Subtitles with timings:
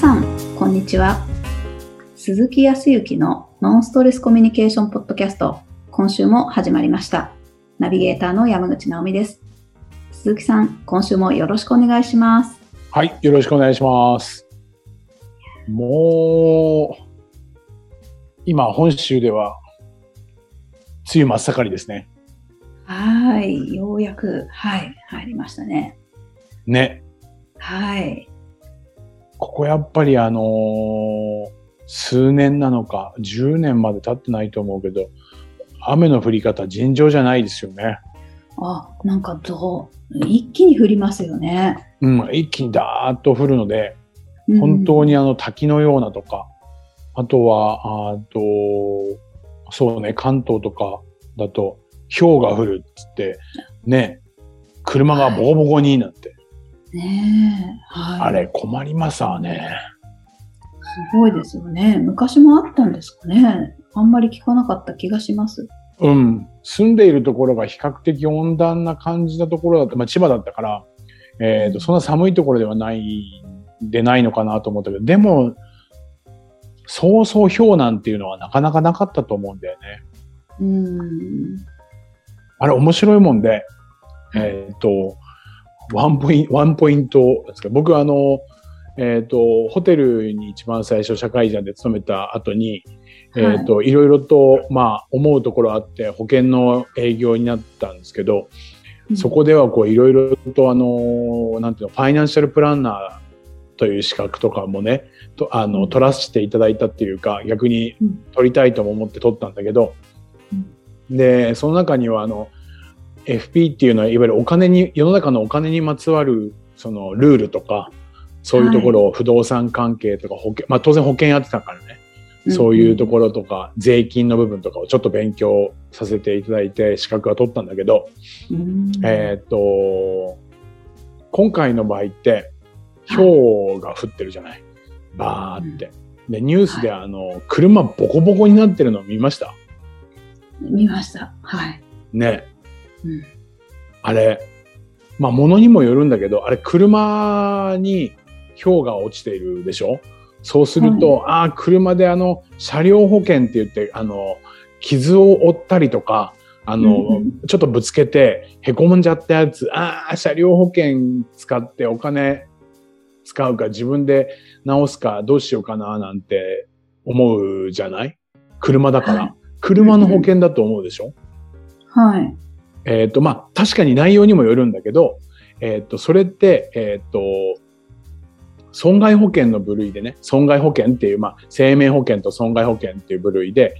[0.00, 0.24] さん、
[0.58, 1.26] こんにちは。
[2.16, 7.32] 鈴木康之のノンストレスコミュニケーションポッドキャスト、今週も始まりました。
[7.78, 9.42] ナビゲーターの山口直美です。
[10.10, 12.58] 鈴木さん、今週もよろしくお願いします。
[12.90, 14.46] はい、よろしくお願いします。
[15.68, 17.02] もう、
[18.46, 19.58] 今、本州では、
[21.14, 22.08] 梅雨真っ盛りですね。
[22.84, 25.98] はい、ようやく、はい、入りましたね。
[26.64, 27.04] ね。
[27.58, 28.29] はい。
[29.40, 31.60] ここやっぱりあのー
[31.92, 35.10] 数年なのか、10年まで経ってないと思うけど、
[35.82, 37.98] 雨の降り方尋常じゃないですよね。
[38.62, 41.96] あ、なんかどう、一気に降りますよね。
[42.00, 43.96] うん、一気にダーッと降るので、
[44.48, 46.46] うん本当にあの滝のようなとか、
[47.14, 48.40] あとは、あと、
[49.72, 51.00] そうね、関東とか
[51.36, 51.80] だと、
[52.16, 53.38] 氷が降るっつって、
[53.84, 54.20] ね、
[54.84, 56.34] 車がボコボコになって、
[56.92, 58.20] ねえ、はい。
[58.20, 59.70] あれ困りますわね。
[61.12, 61.98] すごいですよね。
[61.98, 63.76] 昔もあったんですかね。
[63.94, 65.68] あんまり聞かなかった気がします。
[66.00, 66.48] うん。
[66.62, 70.84] 住んでいるところが比較的温暖な感じなところだった、まあ千葉だったから、
[71.40, 73.42] えっ、と、そんな寒いところではない、
[73.82, 75.54] でないのかなと思ったけど、でも、
[76.86, 80.02] そうそう氷なんていうのはなかなかなかったと思うんだよね。
[80.60, 81.56] うーん。
[82.58, 83.64] あれ面白いもんで、
[84.34, 85.16] えっ、と、
[85.92, 87.68] ワンポイント、ワンポイントですか？
[87.70, 88.40] 僕あの、
[88.98, 92.84] えっ、と、ホテルに一番最初社会人で勤めた後に、
[93.36, 98.48] えっ、と、いろいろと、まあ、思うところあって、保険の営業になったんですけど、
[99.14, 105.04] そこではこう、いろいろとあの、なんていうの、ファイナンシャルプランナーという資格とかもね、
[105.36, 108.24] とあの、取らせていただいたっていうか、逆にうん。
[108.32, 109.94] 取りたいとも思って取ったんだけど、
[111.10, 112.48] で、その中にはあの、
[113.26, 117.90] FP っていうのは、いわゆるお金に、世の中のお金にまつわる、その、ルールとか、
[118.42, 121.98] そういうところを不動産関係とか保険、まあ当然保険やってたからね、
[122.50, 128.08] そういうところとか、税金の部分とかをちょっと勉強させていただいて、資格は取ったんだけど、
[129.04, 130.38] えーっと、
[131.32, 132.50] 今回の場合って、
[133.16, 134.62] 氷が降ってるじゃない？
[135.16, 135.90] バーって。
[136.28, 139.52] で、ニュースであの、車ボコボコになってるの見ました？
[140.60, 141.34] 見ました。
[141.42, 141.82] はい。
[142.12, 142.46] ね。
[143.04, 143.24] うん。
[144.02, 144.40] あれ、
[145.18, 148.12] まあ物にもよるんだけど、あれ車に
[148.62, 150.00] 氷が落ちているでしょ？
[150.42, 154.38] そうすると、ああ、車であの、車両保険って言って、あの、
[154.80, 156.32] 傷を負ったりとか、
[156.64, 157.40] あの、うんうん。
[157.46, 162.46] ちょっとぶつけて、へこんじゃったやつ、ああ、車両保険使ってお金
[163.24, 164.30] 使うか、自分で
[164.64, 166.68] 直すか、どうしようかな、なんて
[167.04, 168.18] 思うじゃない？
[168.60, 169.20] 車だから。
[169.20, 169.34] はい。
[169.60, 171.12] 車の保険だと思うでしょ、
[171.88, 172.34] はい。
[172.84, 175.18] えっ、と、まあ、確かに内容にもよるんだけど、
[175.60, 177.20] えっ、と、それって、えっ、と、
[178.72, 183.74] 損害保険の部類でね、損害保険っていう、まあ、生命保険と損害保険っていう部類で、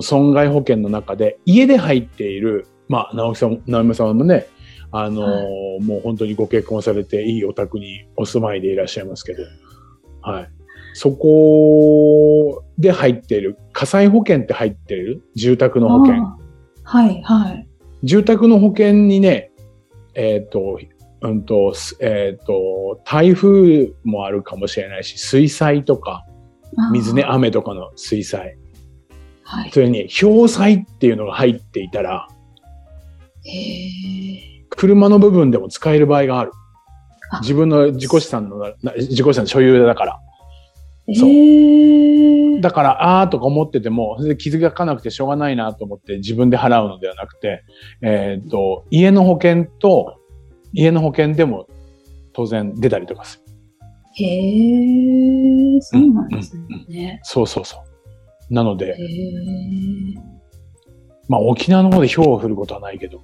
[0.00, 4.46] 損害保険の中で、家で入っている、まあ、直木さん、直美さんもね、
[4.90, 9.42] あのーはもう本当にご結婚されていいお宅にお住まいでいらっしゃいますけど、
[10.20, 10.50] はい。
[10.92, 15.22] そこで入っている、火災保険って入っている？
[15.34, 16.22] 住宅の保険。
[16.84, 17.66] はい、はい。
[18.02, 19.50] 住宅の保険にね、
[20.14, 20.78] えっ、と、
[21.22, 26.24] うんと、すえっ、と、台風もあるかもしれないし、水災とか、
[26.90, 27.24] 水ね、。
[27.24, 28.56] 雨とかの水災。
[29.44, 29.70] はい。
[29.72, 32.28] それに、氷災っていうのが入っていたら。
[34.70, 36.52] 車の部分でも使える場合がある
[37.30, 37.40] あ。
[37.40, 40.20] 自分の自己資産の自己資産の所有だから。
[41.14, 42.60] そう。
[42.60, 47.64] だから、あーとか思ってても、それで気づかなくてしょうがないなと思って自分で払うのではなくて、
[48.02, 50.18] えっ、と、家の保険と、
[50.72, 51.66] 家の保険でも
[52.32, 53.42] 当然出たりとかする。
[54.14, 57.20] へえ、そうなんですうんうんね。
[57.24, 57.78] そうそうそ
[58.50, 58.54] う。
[58.54, 60.14] なのへで、え。
[61.28, 63.22] まあ沖縄の方で氷を降ることはないけど、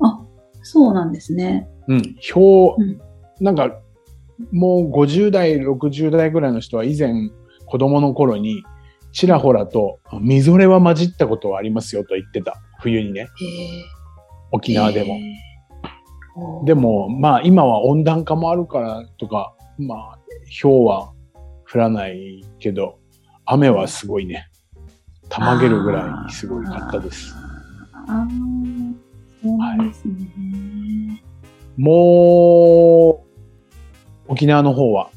[0.00, 0.24] あ、
[0.62, 1.68] そうなんですね。
[1.88, 3.00] うん、氷、うん
[3.40, 3.80] なんか、
[4.52, 7.30] もう50代、60代ぐらいの人は以前
[7.66, 8.64] 子供の頃に
[9.12, 12.60] ちらほらとみぞれは混じったことはありますよと言ってた。
[12.80, 13.28] 冬にね。
[14.52, 15.18] 沖縄でも。
[16.64, 20.18] でも、まあ今は温暖化もあるからとか、まあ
[20.62, 21.12] 氷は
[21.72, 22.98] 降らないけど、
[23.44, 24.48] 雨はすごいね。
[25.28, 27.34] たまげるぐらいすごいかったです。
[28.08, 28.28] ああ、
[29.42, 31.22] そうですね。
[31.76, 33.29] もう、
[34.30, 35.10] 沖縄の方は、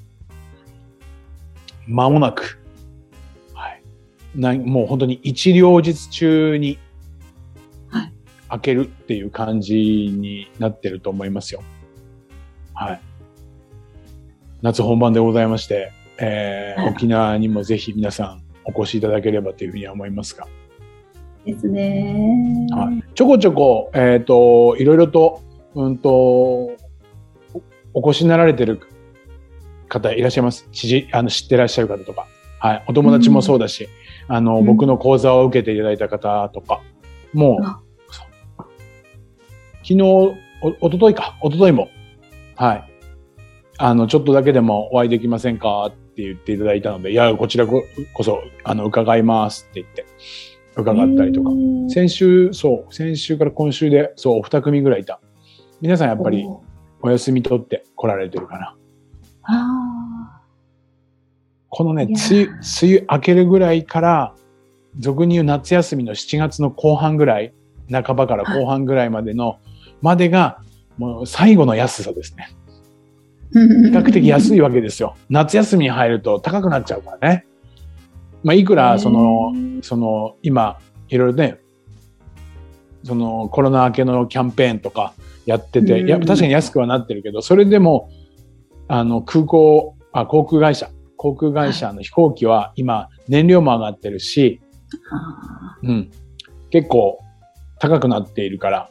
[1.88, 2.60] 間もなく、
[3.54, 3.84] はい。
[4.34, 6.80] なもう本当に一両日中に
[7.90, 8.14] はい、
[8.50, 11.62] 開けるっていう感じになってると思いますよ。
[12.74, 13.02] はい。
[14.64, 20.48] 夏本番でございまして、えーはい沖縄にもぜひ皆さんお越しいただければというふうには思いますが、
[21.46, 22.66] ですね。
[22.72, 25.44] はいちょこちょこ、えっ、と、いろいろと、
[25.76, 26.74] うんと、お
[27.94, 28.80] お越しになられてる
[29.94, 30.68] 方いらっしゃいます。
[30.72, 32.28] 知事、あの、知ってらっしゃる方とか。
[32.60, 32.84] はい。
[32.88, 33.88] お友達もそうだし、
[34.28, 36.82] あの、うん僕の講座を受けていただいた方とか、
[37.34, 37.64] もう、
[39.84, 40.36] 昨日、お、
[40.82, 41.90] おとといか、おとといも、
[42.56, 42.84] はい。
[43.78, 50.06] あの、ちょっとだけでもお会いできませんかって言っていただいたので、いや、こちらここそ、あの、伺いますって言って、
[50.76, 51.50] 伺ったりとか。
[51.90, 55.20] 先週、そう、先週から今週で、そう、お二組ぐらいいた。
[55.82, 56.46] 皆さんやっぱり
[57.02, 58.78] お休み取って来られてるかな。
[59.44, 60.42] あ
[61.70, 64.36] このね、梅雨、梅雨明けるぐらいから、
[65.00, 67.54] 俗に言う夏休みの7月の後半ぐらい、
[67.92, 69.60] 半ばから後半ぐらいまでの、
[70.02, 70.60] までが、
[70.98, 72.50] もう最後の安さですね。
[73.54, 75.16] ー 比較的安いわけですよ。
[75.30, 77.46] 夏休みに入ると高くなっちゃうからね。
[78.44, 80.78] まあ、いくら、その、その、今、
[81.10, 81.60] いろいろね、
[83.04, 85.14] そのコロナ明けのキャンペーンとか
[85.46, 88.10] やってて、や、確かに安くはなってるけど、それでも、
[88.88, 94.62] あの、空港、あ、航空会社、航空会社の飛行機は今、燃料も上がってるし、
[95.12, 96.12] あうん、
[96.70, 97.20] 結構
[97.80, 98.90] 高くなっているから、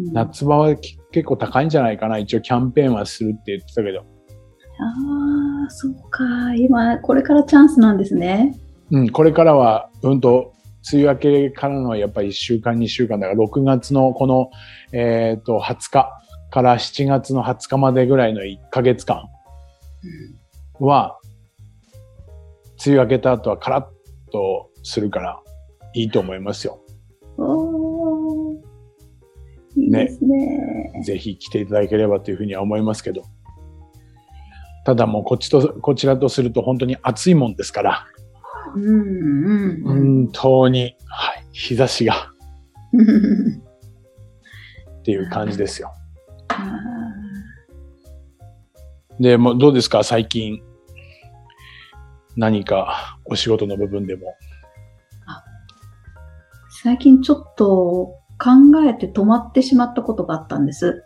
[0.00, 2.18] ー夏場はき結構高いんじゃないかな。
[2.18, 4.04] 一応キャンペーンはするって言ってたけど、あ
[5.66, 6.24] あ、そうか。
[6.56, 8.58] 今、これからチャンスなんですね。
[8.90, 10.52] うん、これからは、うんと、
[10.92, 14.50] 梅雨明けからのやっぱり1週間、2週間だから、6月のこの、
[14.92, 16.21] えっ、と、20日
[16.52, 19.30] から7月の20日までぐらいの1ヶ月間
[20.78, 21.18] は、
[22.86, 23.86] 梅雨明けた後はカラッ
[24.30, 25.40] とするから、
[25.94, 26.78] いいと思いますよ。
[29.76, 31.02] いいですね。
[31.06, 33.22] ぜひ来ていただければというふうには思いますけど。
[34.84, 38.06] ただもうこっちと、こちらとすると本当に暑いもんですから、
[38.74, 38.98] うんうんう
[39.94, 40.26] ん。
[40.26, 42.14] 本当に、はい、日差しが
[45.00, 45.94] っていう感じですよ。
[46.52, 47.14] あ
[49.20, 50.02] で、もうどうですか？
[50.04, 50.62] 最近。
[52.34, 54.22] 何かお仕事の部分でも。
[54.22, 54.32] ー
[56.82, 58.50] 最近ちょっと考
[58.88, 61.04] えて止まってしまったことがあったんです。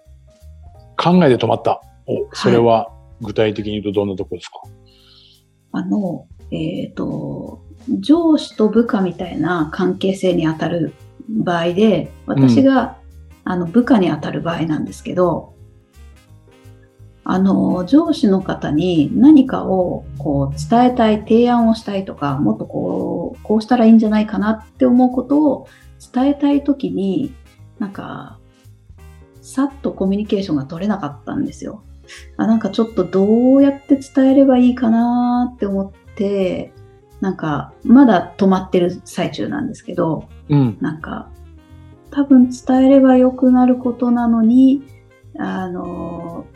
[0.97, 1.83] 考えて止まった。
[2.07, 2.91] お、それは
[3.21, 4.61] 具体的に言うとどんなとこですか、
[5.73, 7.63] あの、えっ、と、
[8.01, 10.95] 上司と部下みたいな関係性にあたる
[11.29, 12.97] 場合で、私が、
[13.49, 15.55] あの部下にあたる場合なんですけど、
[17.23, 25.69] あの、上司の方に何かをこう伝えたい、提案をしたいとか、もっとこう、こうしたらいいんじゃないかなって思うことを
[26.13, 27.35] 伝えたいときに、
[27.79, 28.39] なんか、
[29.43, 31.85] さっとコミュニケーションが取れなかったんですよ。
[32.37, 36.73] あ、なんかちょっとどうやって伝えればいいかなって思って、
[37.21, 40.79] なんかまだ止まってる最中なんですけど、うん。
[40.81, 41.29] なんか
[42.17, 44.83] 多分伝えればよくなることなのに、
[45.39, 46.47] あの、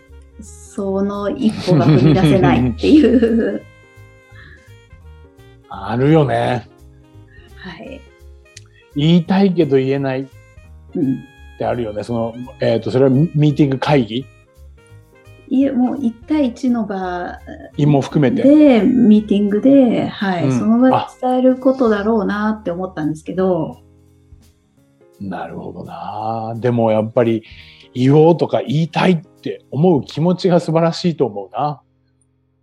[0.40, 3.62] その一歩が踏み出せないっていう。
[5.68, 6.66] あるよね。
[7.56, 8.00] はい。
[8.96, 10.26] 言いたいけど言えないっ
[10.94, 11.19] うん。
[11.58, 12.05] てあるよね。
[12.05, 14.24] その、えっ、と、それはミーティング会議？
[15.48, 17.38] いえ、もう1対1の場
[17.86, 18.43] も含めて。
[18.43, 23.82] で、ミーティングで、はい、うんその場で伝えることだろうなって思ったんですけど、
[25.20, 26.55] なるほどな。
[26.56, 27.43] でもやっぱり
[27.94, 31.81] 言おうとか言いたいって思う気持ちが素晴らしいと思うな。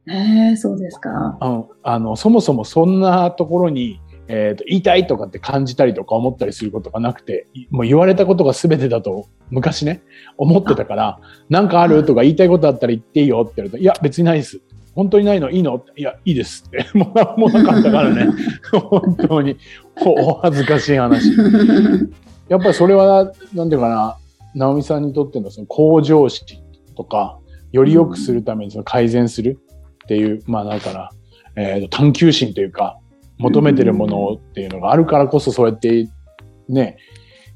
[0.10, 1.38] えー、そうですか。
[1.42, 4.00] うん、あのそもそもそんなところに、
[4.30, 10.02] えーと言いたいとかって感じたりとか思ったりすることがなくていもう言われたことが全てだと昔ね
[10.38, 14.60] 思ってたから「なんかある?」とか言いたいことあったら言っていいよって言われると「いや別にないです」
[14.96, 15.86] 本当にないのいいの？
[15.96, 16.88] いや、いいですって。
[16.98, 18.30] もう、もうなかったからね。
[18.74, 19.56] 本当に。
[20.04, 21.34] お恥ずかしい話。
[22.50, 24.18] やっぱりそれは、なんていうかな、
[24.56, 26.58] 直美さんにとってのその向上心
[26.96, 27.40] とか、
[27.72, 29.60] より良くするためにその改善する
[30.04, 31.12] っていう、まあだから、
[31.56, 32.98] えーと探求心というか、
[33.38, 36.10] 求めてるものっていうのがあるからこそそうやって
[36.68, 36.98] ね、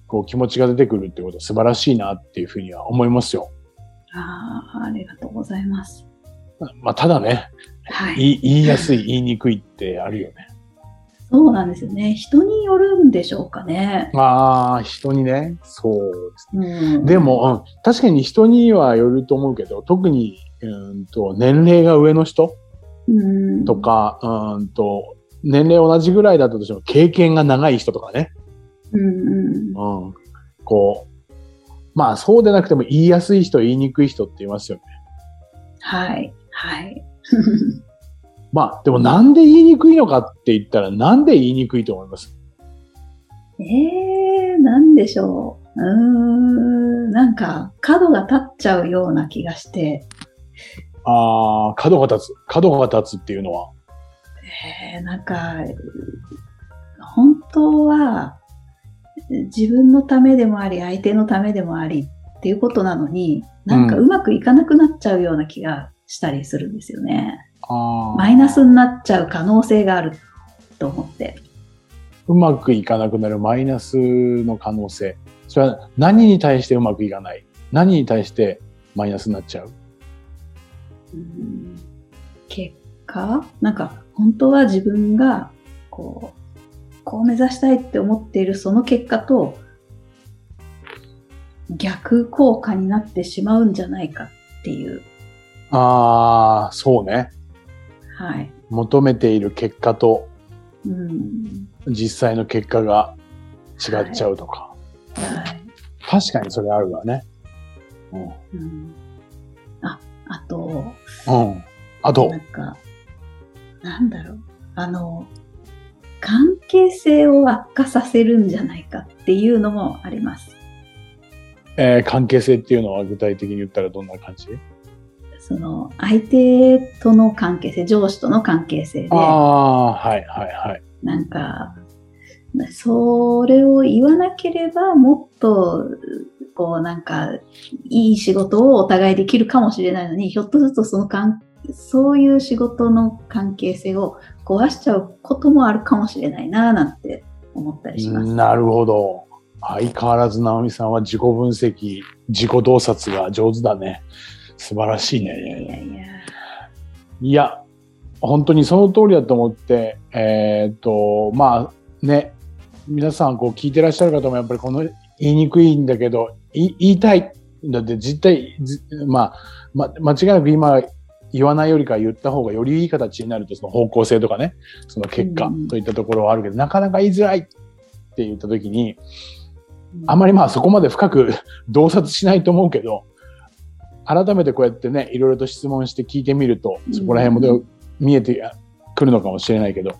[0.07, 3.50] こう気持ちが出てくるってことは素晴らしいなっていうふうには思いますよ。
[4.13, 6.05] ああ、ありがとうございます。
[6.81, 7.50] まあただね、
[7.86, 10.48] はい 言いやすい、言いにくいってあるよね。
[11.31, 12.13] そうなんですよね。
[12.13, 14.09] 人によるんでしょうかね。
[14.13, 16.01] まあ、人にね、そうで
[16.38, 16.95] すね。
[16.97, 22.55] うん、でも、うん、確かに人にはよると思うけど、特に、うんと、年齢が上の人
[23.07, 23.11] う
[23.61, 28.31] ん、とか、うんと、年齢同じぐらいだったとしても、経験が長い人とかね、
[28.91, 30.13] うんうん、うん、
[30.65, 31.33] こう、
[31.95, 34.83] まあ、そうでなくても言いやすい人、言いにくい人って言いますよね。
[35.79, 37.05] はい、はい。
[38.51, 42.36] まあ、でもなんで言いにくいのかって言ったら、なんで言いにくいと思います？
[43.60, 45.81] ええー、なんでしょう？
[45.81, 50.05] うーん、なんか、角が立っちゃうような気がして。
[51.05, 52.34] ああ、角が立つ。
[52.48, 53.70] 角が立つっていうのは？
[54.93, 55.55] ええー、なんか、
[57.15, 58.38] 本当は、
[59.29, 67.38] 自分のためでもあり、相手のためでもありっていうことなのに、なんかうまくいかなくなっちゃうような気がしたりするんですよね。
[67.50, 70.13] うん、マイナスになっちゃう可能性がある
[70.80, 71.38] と思って。
[72.27, 75.18] うまくいかなくなるマイナスの可能性。
[75.48, 77.46] それは何に対してうまくいかない？
[77.72, 78.62] 何に対して
[78.96, 79.72] マイナスになっちゃう、
[81.13, 81.80] うん、
[82.48, 82.75] 結
[83.06, 83.46] 果？
[83.62, 85.51] なんか本当は自分が
[85.89, 89.58] こうこう目指したいって思っているその結果と
[91.70, 94.30] 逆効果になってしまうんじゃないかっ
[94.63, 95.01] ていう。
[95.72, 97.32] ああ、そうね。
[98.22, 98.54] はい。
[98.70, 100.28] 求めている結果と、
[100.86, 103.16] うん、実際の結果が
[103.80, 104.75] 違っちゃうとか。
[105.16, 105.62] はい、
[106.06, 107.24] 確かにそれあるわね。
[108.12, 108.22] うん。
[108.22, 108.96] うん、
[109.82, 110.94] あ、あと、
[111.28, 111.63] うん。
[112.04, 112.30] あと。
[112.30, 112.78] なんか、
[113.82, 114.40] なんだろう。
[114.75, 115.25] あの、
[116.20, 120.56] 関係性を悪化させるんじゃないかっていうのもあります。
[121.78, 124.48] えー、関係性っていうのは具体的に言ったらどんな感じ？
[125.51, 129.10] その相手との関係性、上司との関係性で。
[129.12, 130.84] ああ、はいはいはい。
[131.03, 131.75] なんか、
[132.72, 135.86] それを言わなければもっと、
[136.55, 137.34] こうなんか、
[137.89, 141.41] いい仕事をお互いできるかもしれないのに、ひょっとするとその関
[141.74, 148.34] そういう仕事の関係性を壊しちゃうこともあるかもしれないななんて思ったりします。
[148.34, 149.25] なるほど。
[149.62, 154.01] 相変わらず直美さんは自己分析、自己洞察が上手だね。
[154.62, 155.39] 素晴らしいね。
[155.41, 156.06] いやいやいや。
[157.22, 157.63] いや、
[158.22, 162.34] 本当にその通りだと思って、えー、っと、まあね、
[162.88, 164.84] 皆さんこう聞いてらっしゃる方もやっぱりこの
[165.20, 167.34] 言いにくいんだけど、言いたい。
[167.63, 168.56] だって実態、
[169.08, 169.34] まあ、
[169.74, 170.82] ま、間違いなく今
[171.34, 174.53] 言わないよりか言った方がよりいい形になるとその方向性とかね、
[174.88, 178.98] その結果といったところはあるけど、なかなか言いづらいって言った時に、
[180.06, 181.34] あまりまあそこまで深く
[181.70, 183.06] 洞察しないと思うけど、
[184.13, 187.63] 改めてこうやってね、いろいろと質問して聞いてみると、そこら辺も
[188.00, 188.41] 見えて
[188.96, 189.94] くるのかもしれないけど、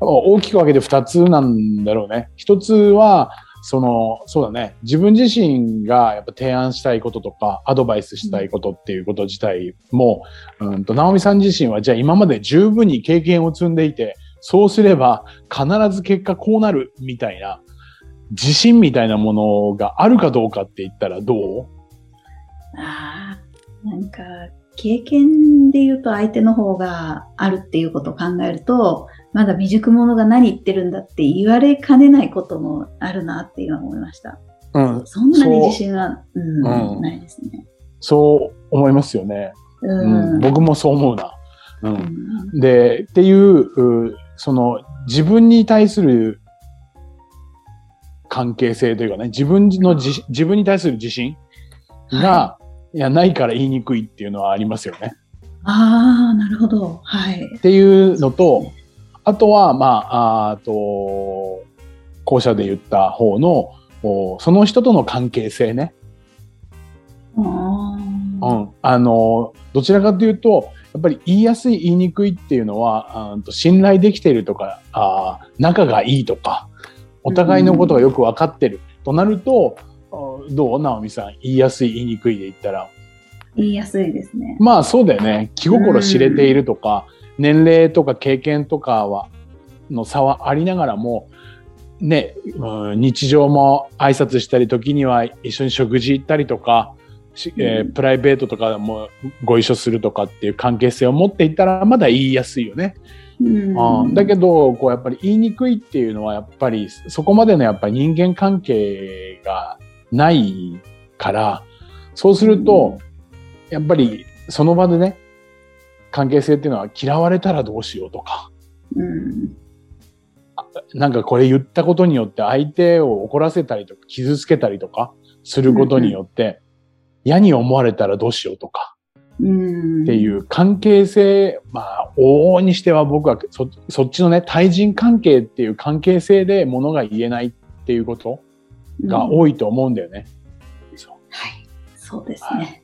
[0.00, 2.30] 大きく分けて2つなんだろうね。
[2.38, 3.30] 1つは、
[3.62, 4.74] その、そうだね。
[4.82, 10.22] 自分自身がやっぱ提案したいこととか、アドバイスしたいことっていうこと自体も、
[10.60, 17.60] うんと、直美さん自身は、じゃあ今まで十分に経験を積んでいて、そうすれば必ず結果こうなるみたいな、
[18.30, 21.66] 自信みたいなものがあるかどうかって言ったらどう？
[22.76, 24.22] ああ、なんか、
[24.76, 34.38] 経験で言うと相手の方があるっていうことを考えると、まだ未熟者が何言ってるんだって言われかねないこともあるなっていうのは思いました。
[34.72, 35.02] うん。
[35.04, 37.66] そんなに自信は、うん、うん、ないですね。
[38.00, 39.52] そう思いますよね。
[39.82, 41.32] うん、うん、僕もそう思うな。
[41.82, 42.60] うん。
[42.60, 46.40] で、っていう、その自分に対する
[48.30, 51.36] 関係性というかね、自分の自自分に対する自信
[52.10, 52.58] が、は
[52.94, 55.12] い、いや、ないから言いにくいっていうのはありますよね。
[55.64, 57.00] ああ、なるほど。
[57.04, 57.42] はい。
[57.56, 58.72] っていうのと、
[59.24, 61.62] あとは、まあ、あと、
[62.24, 63.70] 後者で言った方の、
[64.40, 65.94] その人との関係性ね。
[67.36, 76.68] うん、あの、どちらかというと、やっぱり言いやすい、言いにくいっていうのは、うんと信頼できているとかあ、仲がいいとか、
[77.22, 79.76] お互いのことがよく分かってる、となると、
[80.10, 80.78] どう？
[80.80, 82.88] 直美さん、言いやすい、言いにくいで言ったら。
[83.56, 84.56] 言いやすいですね。
[84.60, 85.50] まあそうだよね。
[85.54, 87.06] 気心知れているとか、
[87.38, 89.28] 年齢とか経験とかは
[89.90, 91.28] の差はありながらも
[92.00, 96.94] ね、うん、日常も挨拶したり時には一緒に食事行ったりとか、
[97.56, 99.08] えー、プライベートとかも
[99.44, 102.94] ご一緒するとかっていう関係性を持っていたらまだ言いやすいよね。
[103.40, 109.78] うん、だけどこうやっぱり言いにくいっていうのはやっぱりそこまでのやっぱり人間関係が
[110.12, 110.80] ない
[111.18, 111.62] から
[112.14, 112.98] そうすると
[113.70, 115.18] やっぱりその場でね
[116.10, 118.50] 関係性っていうのは嫌われたらどうしようとか、
[118.96, 119.56] うん、
[120.94, 125.12] なんかこれ言ったことによって相手を怒らせたりとか傷つけたりとか
[125.44, 126.60] することによって
[127.24, 128.96] 嫌に思われたらどうしようとか、
[129.40, 129.46] って
[130.14, 137.50] いう関係性、まあ、往々にしては僕はそそっちのね、対人関係っていう関係性でものが言えないっ
[137.86, 138.40] ていうこと
[139.06, 140.26] が多いと思うんだよね。
[140.26, 140.96] うん、
[141.30, 141.66] はい、
[141.96, 142.48] そうですね。
[142.48, 142.80] はい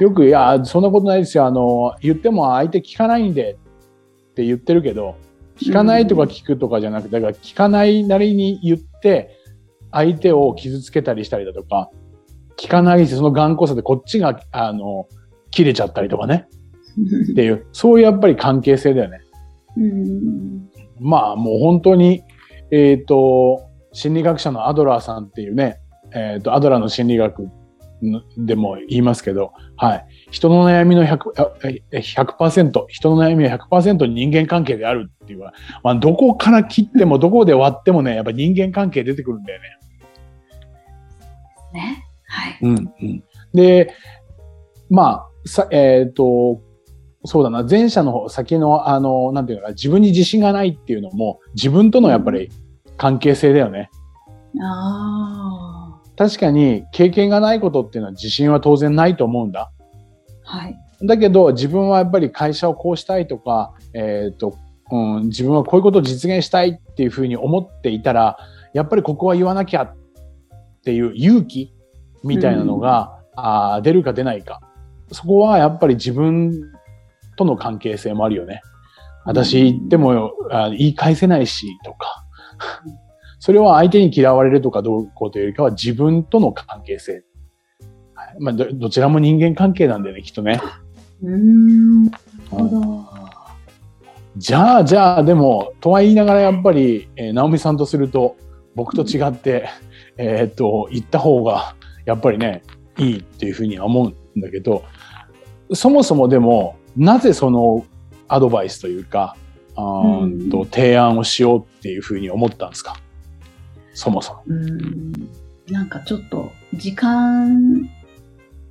[0.00, 1.46] よく、いや、そんなことないですよ。
[1.46, 5.16] あの、言っても相手聞かないんでって言ってるけど、
[5.56, 9.30] 聞かないとか聞くとかじゃなくて、だから聞かないなりに言って、
[9.90, 11.90] 相手を傷つけたりしたりだとか、
[12.58, 15.08] 聞かないし、その頑固さでこっちが、あの、
[15.50, 16.46] 切れちゃったりとかね。
[17.32, 19.20] っていう、そういうやっぱり関係性だよね。
[19.76, 20.68] うん。
[21.00, 22.22] まあもう本当に、
[22.70, 25.80] えっ、と、心理学者のアドラーさんっていうね、
[26.14, 27.48] えっ、と、アドラーの心理学
[28.36, 30.06] でも言いますけど、はい。
[30.30, 39.68] 人の悩みの100、あえ100%、人の悩みは100%人間関係であるっていうのは、まあどこから切ってもどこで割ってもね、やっぱ人間関係出てくるんだよね。
[41.72, 42.04] ね。
[42.26, 42.58] はい。
[42.62, 43.94] うんうん、で、
[44.90, 46.60] まあ、さえっ、と、
[47.24, 52.48] そうだな、前者の方、先の、あの、なんていうのかな、自分に自信がないっていうのも、自分とのやっぱり
[52.98, 53.90] 関係性だよね。
[54.60, 59.70] あ確かに、経験がないことっていうのは自信は当然ないと思うんだ。
[60.44, 60.56] あ。
[60.58, 60.76] はい。
[61.02, 64.58] だけど、自分はやっぱり会社をこうしたいとか、えっ、と、
[64.90, 68.36] うん、自分はこういうことを実現したいっていうふうに思っていたら、
[68.74, 69.96] やっぱりここは言わなきゃっ
[70.82, 71.72] ていう勇気
[72.24, 74.60] みたいなのが、あー出るか出ないか。
[75.12, 76.52] そこはやっぱり自分
[77.36, 78.62] との関係性もあるよね。
[79.24, 82.17] 私言ってもあ言い返せないしとか。
[83.38, 87.24] それは相手に嫌われるとかどうこうというよりかは自分との関係性。
[88.14, 90.60] はいまあ、どどちらも人間関係なんだよね、きっとね。
[91.22, 92.04] うーん。
[92.06, 92.18] なる
[92.50, 93.18] ほど。
[94.36, 98.36] じゃあ、じゃあ、でも、とは言いながらやっぱり、えー直美さんとすると、
[98.74, 99.68] 僕と違って、
[100.16, 101.74] えーっと、言った方が、
[102.06, 102.62] やっぱりね、
[102.98, 104.84] いいっていうふうには思うんだけど、
[105.72, 107.84] そもそもでも、なぜその
[108.28, 109.36] アドバイスというか、
[109.80, 112.96] あーんと提案をしようっていうふうに思ったんですか？
[113.94, 114.42] そもそも。
[114.48, 115.12] うーん。
[115.70, 117.88] なんかちょっと、時間、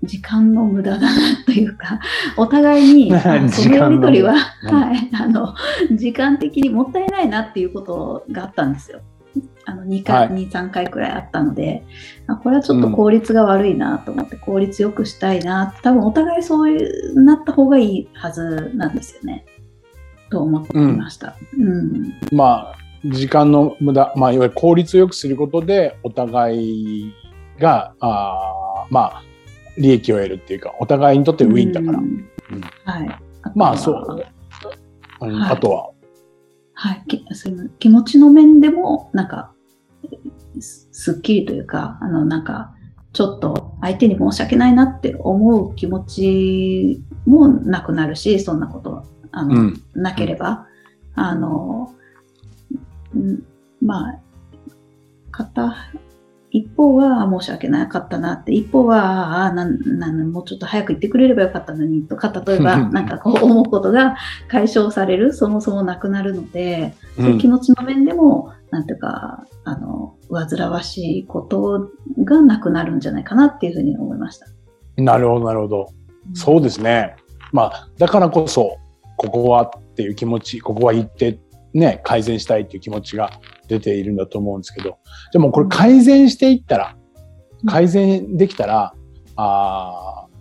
[0.04, 2.00] 時間の無駄だなというか、
[2.38, 3.12] お互いに、
[3.50, 5.54] そのやりとりは、はい、あの、
[5.96, 9.00] 時間的にもったいないなっていうことがあったんですよ。
[9.66, 11.84] あの、2回、はい2、3回くらいあったので、
[12.26, 16.78] あこれはちょっと効率が悪いなと思って、効率よくしたいな多分お互いそうい
[17.14, 19.46] う、なった方がいいはずなんですよね。
[20.30, 21.36] と思っていました。
[21.58, 22.14] うん。
[22.32, 27.14] まあ、時間の無駄、まあ、いわゆる効率を良くすることで、お互い
[27.60, 29.24] が、あーまあ、
[29.78, 32.00] 利益を得るっていうか、お互いにとってウィンだから。
[32.00, 33.20] うんうんはい。
[33.56, 34.06] まあ、そう。
[34.10, 34.32] うんはい
[35.20, 35.90] あとは、
[36.74, 39.52] はい、きそういう気持ちの面でも、なんか、
[40.60, 42.76] すすっきりというか、あの、なんか、
[43.14, 49.84] ちょっと相手に申し訳ないなって思う気持ちもなくなるし、そんなこと、あの、うん。
[49.94, 50.68] なければ、
[51.16, 51.94] あの、
[53.16, 53.44] ん
[53.82, 54.20] まあ、
[55.32, 55.76] 片、
[56.50, 64.16] 一方はあ申し訳なかったなって、一方は、ああ、なん、なん、もうちょっと早く言ってくれればよかったのにとか、例えば、なんかこう思うことが
[64.48, 71.92] 解消される、そもそもなくなるので、うそういうん気持ちの面でも、なんていうか、あの、煩わしいこと
[72.24, 74.48] がなくなるんじゃないかなっていうふうに思いました。
[74.98, 75.90] なるほど、なるほど。
[76.34, 77.16] そうですね。
[77.52, 78.78] まあ、だからこそ、
[79.18, 81.40] ここはっていう気持ち、ここは言って、
[81.74, 83.32] ね、改善したいっていう気持ちが
[83.68, 85.00] 出ているんだと思うんですけど、
[85.34, 86.96] でもこれ改善していったら、
[87.64, 87.70] うん。
[87.70, 88.94] 改善できたら、
[89.36, 90.38] あー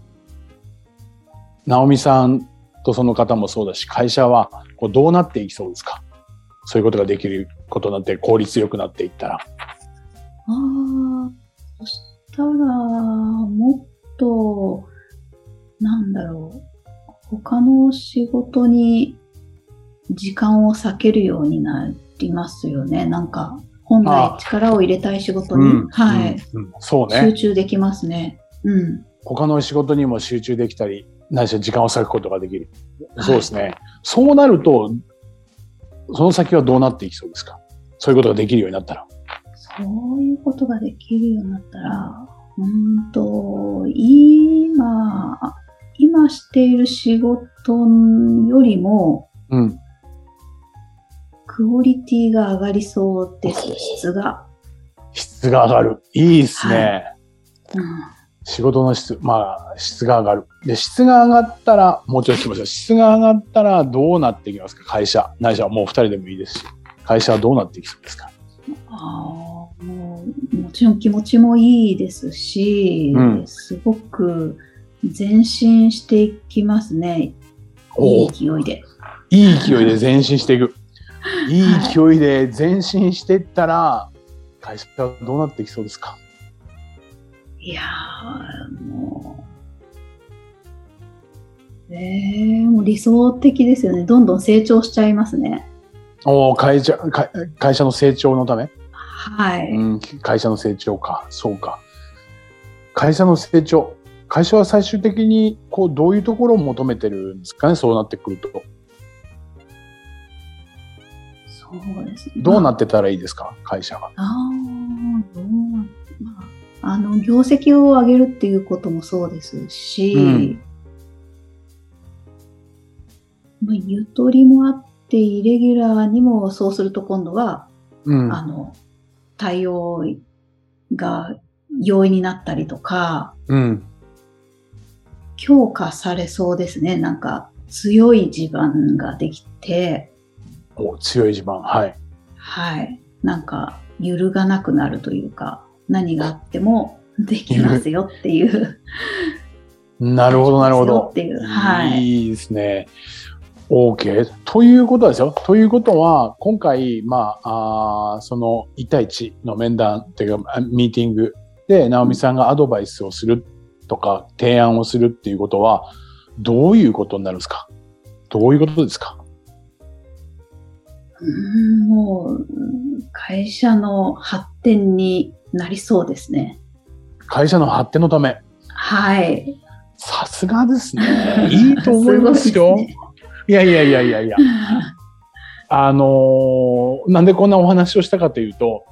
[1.67, 2.49] 直美さん
[2.85, 6.03] とその方もそうだし、会社はこうどうなっていきそうですか？
[6.67, 9.35] そういうことができることになって効率よくなっていったら。
[9.35, 11.31] ああ、
[11.79, 11.99] そし
[12.37, 14.85] たら、もっと、
[15.81, 16.62] なんだろう、
[17.31, 19.17] 他の仕事に
[20.11, 23.07] 時間を割けるようになりますよね。
[23.07, 27.33] なんか、本来あ力を入れたい仕事に、はい、うんうんそう集ね。
[27.33, 28.41] 中できますね。
[28.65, 29.05] うん。
[29.25, 32.69] 他の仕事にも集中できたり、何しろ時間を割くことができる。
[33.17, 33.75] はいそうですね。
[34.03, 34.93] そうなると、
[36.12, 37.59] その先はどうなっていきそうですか？
[37.99, 39.07] そういうことができるようになったら。
[39.55, 39.83] そ
[40.17, 42.27] ういうことができるようになったら、
[42.59, 45.39] うーんと、今、
[45.99, 47.77] 今している仕事
[48.49, 49.79] よりも、うん。
[51.47, 54.47] クオリティが上がりそうです、質が。
[55.13, 56.03] 質が上がる。
[56.13, 57.05] いいですね。
[57.75, 57.83] うん
[58.49, 60.47] 仕事の質、まあ、質が上がる。
[60.65, 62.67] で、質が上がったら、もうちょい聞きましょう。
[62.67, 64.85] 質が上がったらどうなっていきますか？
[64.85, 65.35] 会社。
[65.41, 66.65] ないしはもう二人でもいいですし。
[67.05, 68.31] 会社はどうなっていきそうですか？
[68.89, 74.57] あーもうもちろん気持ちもいいですし、うんすごく
[75.16, 77.33] 前進していきますね。
[77.99, 78.83] いい勢いで。
[79.31, 80.75] いい勢いで前進していく。
[81.51, 84.11] いい勢いで前進していったら、
[84.61, 86.16] 会社はどうなっていきそうですか？
[87.59, 89.45] いやー、も
[91.90, 94.05] えー、もう理想的ですよね。
[94.05, 95.66] どんどん成長しちゃいますね。
[96.25, 99.71] お会社会会社の成長のため、はい。
[99.71, 101.27] うん、会社の成長か。
[101.31, 101.79] そうか。
[102.95, 103.95] 会社の成長。
[104.29, 107.77] 会社は最終的にこうどういうところを求めてるんですかね？
[107.77, 108.62] そうなってくると。
[111.47, 112.35] そうですね。
[112.37, 113.55] どうなっってたらいいですか？
[113.65, 114.11] 会社が。
[114.17, 114.51] あ
[115.35, 115.87] どうな
[116.21, 116.41] ま
[116.83, 120.61] あ、あの、業績を上げるっていうこともそうですし、うん
[123.65, 127.69] まあ、ゆとりもあって、イレギュラーにもそうすると今度は、
[128.05, 128.33] うん。
[128.33, 128.73] あの、
[129.37, 130.05] 対応
[130.95, 131.37] が
[131.83, 133.83] 容易になったりとか、うん。
[135.47, 136.97] 強化されそうですね。
[136.97, 140.13] なんか、強い地盤ができて、
[140.75, 141.63] お強い地盤。
[141.63, 141.95] はい。
[142.35, 143.01] はい。
[143.23, 148.81] なんか、揺るがなくなるというか、何があってもできますよっていう。
[150.01, 151.09] なるほど、なるほど。
[151.11, 151.41] っていう。
[151.41, 152.03] はい。
[152.03, 152.89] いいですね。
[153.71, 154.29] OK。
[154.45, 155.33] ということはですよ。
[155.45, 161.35] ということは、今回、まあ、あーその1対1の面談っていうか、あミーティング
[161.69, 163.47] で、直美さんがアドバイスをする
[163.88, 165.85] とか、提案をするっていうことは、
[166.38, 167.68] どういうことになるんですか？
[168.29, 169.16] どういうことですか？
[171.20, 172.46] うーんもう、
[173.12, 176.61] 会社の発展になりそうですね。
[177.27, 178.37] 会社の発展のため。
[178.68, 179.61] はい。
[179.96, 181.49] さすがですね。
[181.51, 182.75] いいと思いますよ。
[182.77, 182.94] ごいね
[183.49, 184.37] いやいやいやいやいや。
[185.68, 188.85] あのーなんでこんなお話をしたかというと、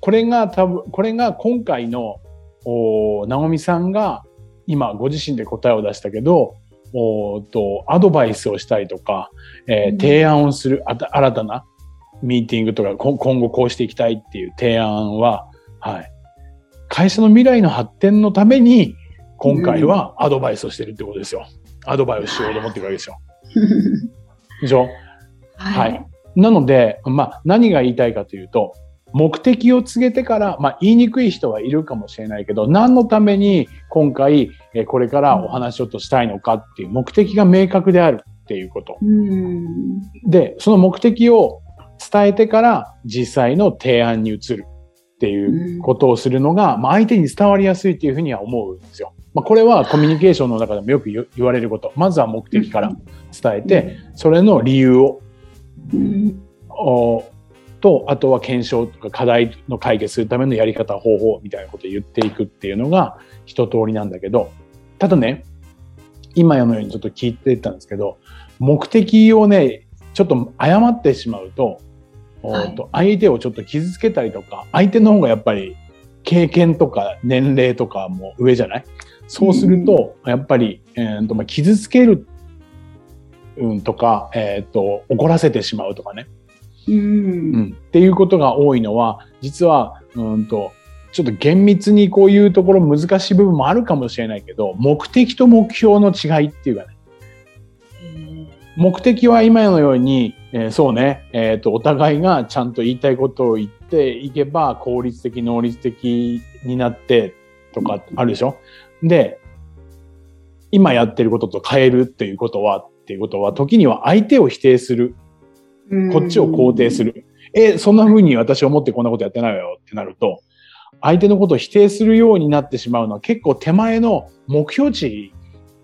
[0.00, 2.16] これが多分、これが今回の、
[2.64, 4.22] お直美さんが
[4.66, 6.56] 今ご自身で答えを出したけど、
[6.94, 9.30] おーと、アドバイスをしたりとか、
[9.66, 11.64] えーうん提案をするあた新たな
[12.22, 15.46] ミーティングとか、こ今後こうしていきたいっていう提案は、
[15.80, 16.12] はい。
[16.88, 18.94] 会社の未来の発展のために、
[19.38, 21.46] 今回はアドバイスをしてるってことですよ。
[21.86, 23.16] アドバイスをしようと思ってるわけですよ。
[24.60, 24.88] でしょ？
[25.56, 25.94] ははい
[26.36, 26.40] い。
[26.40, 28.74] なので、まあ、何が言いたいかというと、
[29.12, 38.98] 目的を告げてから、まあ、言いにくい人はいるかもしれないけど、何のために今回、えーこれからお話をとしたいのかっていう目的が明確であるっていうこと。
[39.00, 40.00] うん。
[40.28, 41.60] で、その目的を
[42.10, 49.12] 伝えてから実際の提案に移るっていうことをするのが、まあ、相手に伝わりやすいっていうふうには思うんですよ。
[49.34, 51.92] まあ、これはコミュニケーションの中でもよく言言われること。
[51.96, 52.92] まずは目的から
[53.40, 55.22] 伝えて、それの理由を
[57.82, 64.50] と、あとは検証とか課題の解決するためのやり方、方法みたいなことを言っていくっていうのが一通りなんだけど、
[64.98, 65.44] ただね、
[66.34, 68.18] 今のようにちょっと聞いてたんですけど、
[68.58, 71.78] 目的をね、ちょっと誤ってしまうと、
[72.42, 72.74] おはい。
[72.74, 75.76] と相手をちょっと傷つけたりとか、相手の方がやっぱり
[76.22, 78.84] 経験とか年齢とかも上じゃない？
[79.28, 82.26] そうすると、やっぱり、えーとまあ、傷つける、
[83.56, 86.26] うん、とか、えっ、と、怒らせてしまうとかね。
[86.88, 86.94] うん。
[86.96, 86.98] う
[87.58, 90.72] ん、っていうことが多いのは、実は、うんと、
[91.12, 96.96] ちょっと厳密にこういうところ難しい部分もあるかもしれないけど、目的と目標の違いっていうかね、
[98.76, 107.34] 目的は今のように、えーそうね、えっ、と、お互いがちゃんと言いたいことを言っていけば、効率的、能率的になって
[107.72, 108.56] とかあるでしょ。
[109.02, 109.38] で、
[110.70, 115.14] 今やってることと変えるっていうことは、っていうことは、時には相手を否定する
[116.12, 117.02] こっちを肯定す。
[117.04, 117.24] る。
[117.54, 120.40] え、そんな風に私思ってこんなことやってないわよってなると、
[121.00, 125.32] 相手のことを否定するようになってしまうのは結構手前の目標値、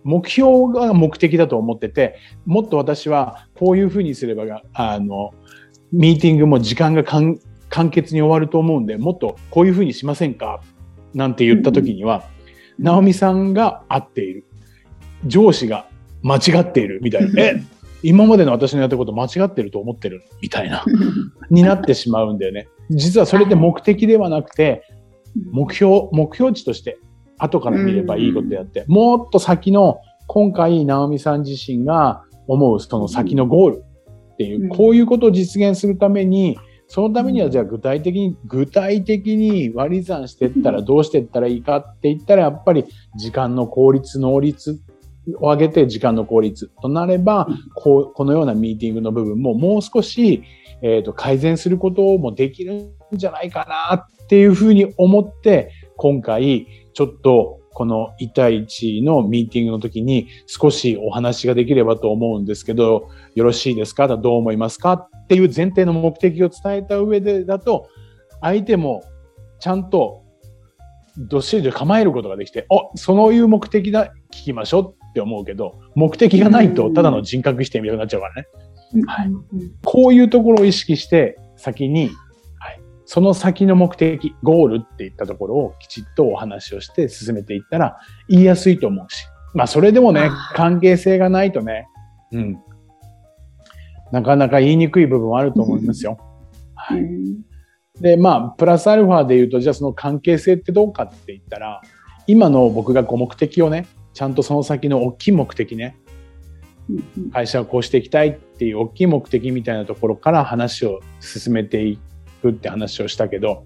[0.04, 5.32] 目標が目的だと思ってて、もっと私はこういう風にすればが、あの、
[5.92, 7.34] ミーティングも時間が簡
[7.68, 10.62] 簡潔に終わると思うんで、もっとこういう風にしませんか？
[11.14, 12.24] なんて言った時には、
[12.78, 14.44] 直美さんが合っている。
[15.26, 15.86] 上司が
[16.22, 17.42] 間違っているみたいな。
[17.42, 17.60] え、
[18.02, 20.84] 今までの私のやったこと間違ってると思ってるみたいな。
[21.50, 22.68] になってしまうんだよね。
[22.90, 24.82] 実はそれって目的ではなくて、
[25.50, 26.98] 目標、目標値として
[27.38, 33.84] 後から見ればいいことであって、もっと先の今回、直美さん自身が思うその先のゴール
[34.32, 42.84] っていうう、んこういうことを実現するために、そのためにはじゃあ具体的に、具体的に割り算していったらどうしていったらいいかって言ったら、やっぱり
[43.16, 44.80] 時間の効率、能率
[45.36, 50.42] を上げて時間の効率となれば、こう、このようなミーティングの部分ももう少し、
[50.82, 64.08] えっ、と、改善することもできるんじゃないかなっていうふうに思って、今回、ちょっと、この1対1のミーティングの時に少しお話ができればと思うんですけど、よろしいですか？
[64.08, 64.94] どう思いますか？
[64.94, 67.88] っていう前提の目的を伝えた上でだと、
[68.40, 69.04] 相手も
[69.60, 70.24] ちゃんと
[71.16, 78.48] どっしりと構えることができて、あ、そういう目的だ、聞きましょうっって思うけど、目的がないとただの人格否定みたいになっちゃうからね。
[79.06, 79.44] はいうん
[79.84, 82.10] こういうところを意識して先に、
[82.58, 89.24] はい、その先の目的、ゴールっていったところをきちっとお話をして進めていったら言いやすいと思うし。
[89.54, 91.86] まあそれでもね関係性がないとね、
[92.32, 92.58] うん。
[94.12, 96.16] なかなか言いにくい部分はあると思いますよ。
[96.74, 97.00] はい。
[97.00, 97.48] うん
[98.00, 101.82] で、まあ、プラスアルファで言うと、じゃあその関係性ってどうかって言ったら、
[102.28, 105.96] 今の僕がこう目的をね、ちゃんとその先の大きい目的ね、
[107.32, 111.98] 会社をこうしていきたいっていう大きい目的みたいなところから話を進めてい
[112.42, 113.64] くって話をしたけど、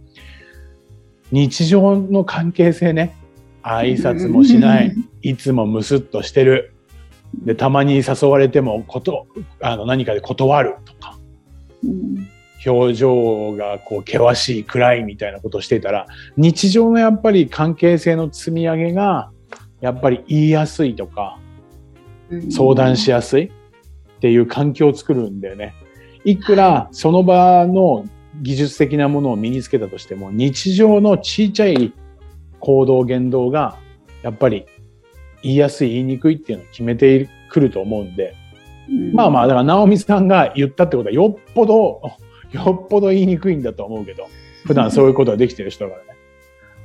[1.30, 3.14] 日常の関係性ね、
[3.62, 6.74] 挨拶もしない、いつもムスッとしてる。
[7.44, 9.26] で、たまに誘われてもこと、
[9.60, 11.16] あの、何かで断るとか、
[11.82, 12.28] うん。
[12.64, 19.31] 表情がこう険しい、暗いみたいなことをしていたら、日常のやっぱり関係性の積み上げが、
[19.82, 21.38] やっぱり言いやすいとか、
[22.50, 23.50] 相談しやすいっ
[24.20, 25.74] ていう環境を作るんだよね。
[26.24, 28.06] いくらその場の
[28.40, 31.92] 技術的なものを身につけたとしても、日常のちいちゃい
[32.60, 33.76] 行動、言動が、
[34.22, 34.64] やっぱり
[35.42, 38.34] 言いやすい、言いにくいっていうのを決めてくると思うんで、
[38.88, 42.00] うんまあまあ、だから、直美さんが言ったってことは、よっぽど、
[42.52, 44.28] よっぽど言いにくいんだと思うけど、
[44.64, 46.11] 普段そういうことができてる人だからね。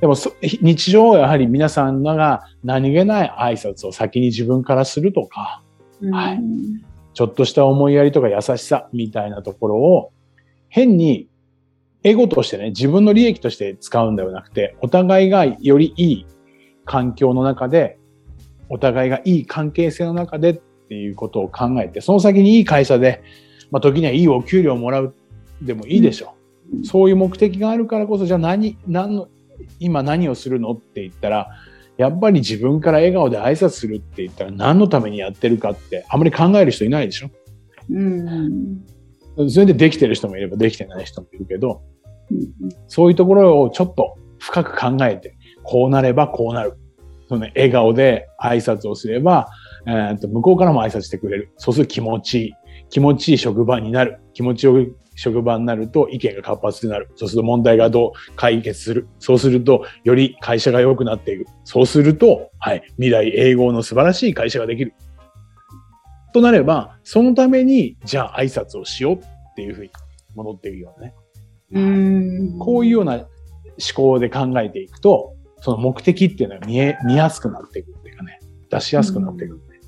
[0.00, 5.62] でもそ、日常はやはり皆さんのが何気ない挨拶を先に自分からするとか、
[6.12, 6.36] はい。
[6.36, 10.12] うんちょっとした思いやりとか優しさみたいなところを、
[10.68, 11.26] 変に
[12.04, 16.26] エゴとしてね、自分の利益として使うんではなくて、お互いがよりいい
[16.84, 17.98] 環境の中で、
[18.68, 20.54] お互いがいい関係性の中でっ
[20.88, 23.24] ていうことを考えて、その先にいい会社で、
[23.72, 25.12] まあ時にはいいお給料をもらう
[25.60, 26.36] でもいいでしょ
[26.72, 26.76] う。
[26.76, 26.84] うん。
[26.84, 29.26] そういう目的があるからこそ、じゃあ何、何の、
[29.78, 30.72] 今何をするの？
[30.72, 31.48] って言ったら、
[31.96, 37.30] やっぱり自分から笑顔で挨拶するって言ったら何のためにやってるかってあまり考える人いないでしょ
[37.90, 38.84] うん
[39.50, 41.82] それでできてる人もいればできてない人もいるけど、
[42.30, 42.48] うん
[42.86, 46.78] そういうところをちょっと深く考えて、こうなればこうなる。
[47.28, 49.48] その笑顔で挨拶をすれば、
[49.86, 51.52] えーと向こうからも挨拶してくれる。
[51.56, 52.52] そうすると気持ちいい。
[52.90, 54.20] 気持ちいい職場になる。
[54.34, 57.10] 気持ちよい職場になると意見が活発になる。
[57.16, 59.08] そうすると問題がどう解決する。
[59.18, 61.46] そうするとより会社が良くなっていく。
[61.64, 64.94] そうすると、はい、未来永劫の素晴らしい会社ができる。
[66.32, 69.20] となれば、そのために、じゃあ挨拶をしようっ
[69.56, 69.90] ていうふうに
[70.36, 71.14] 戻っていくようなね。
[71.72, 73.26] うんこういうような思
[73.94, 78.38] 考で考えていくと、その目的っていうのは見え、見やすくなっていくっていうかね、
[78.70, 79.80] 出しやすくなっていくんで、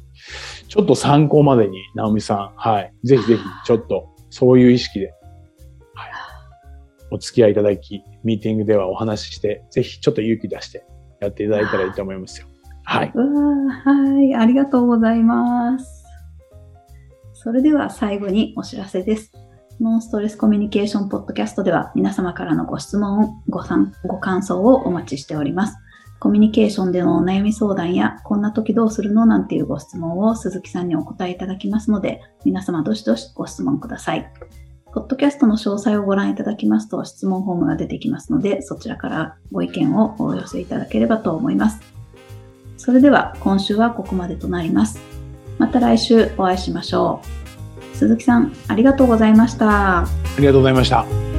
[0.69, 5.20] ちょっと参考までに、直美さん、はい、ぜひぜひ、ちょっと、そういう意識で、はい、
[7.11, 10.85] お付き合いいただき、ミーティングではお話しして、ぜひちょっと勇気出して
[11.21, 12.47] やっていただいたらいいと思いますよ。
[12.85, 13.13] はい。
[13.15, 16.05] うわーはい、ありがとうございます。
[17.35, 19.33] それでは最後にお知らせです。
[19.81, 25.77] ノンストレスコミュニケーションポッドキャストでは皆様からのご質問、ご参ご感想をお待ちしております。
[26.19, 34.31] コミュニケーションでのお悩み相談や、こんな時どうするのなんていうご質問を鈴木さんにお答えいただきますので、皆様どしどしご質問ください。
[34.93, 41.81] ポッドキャストの詳細をご覧いただきますと質問フォームが出てきますので、そちらからご意見をお寄せいただければと思います。
[42.77, 45.01] それでは今週はここまでとなります。
[45.59, 47.21] また来週お会いしましょ
[47.93, 47.97] う。
[47.97, 50.01] 鈴木さん、ありがとうございました。
[50.01, 50.07] あ
[50.39, 51.30] りがとうございました。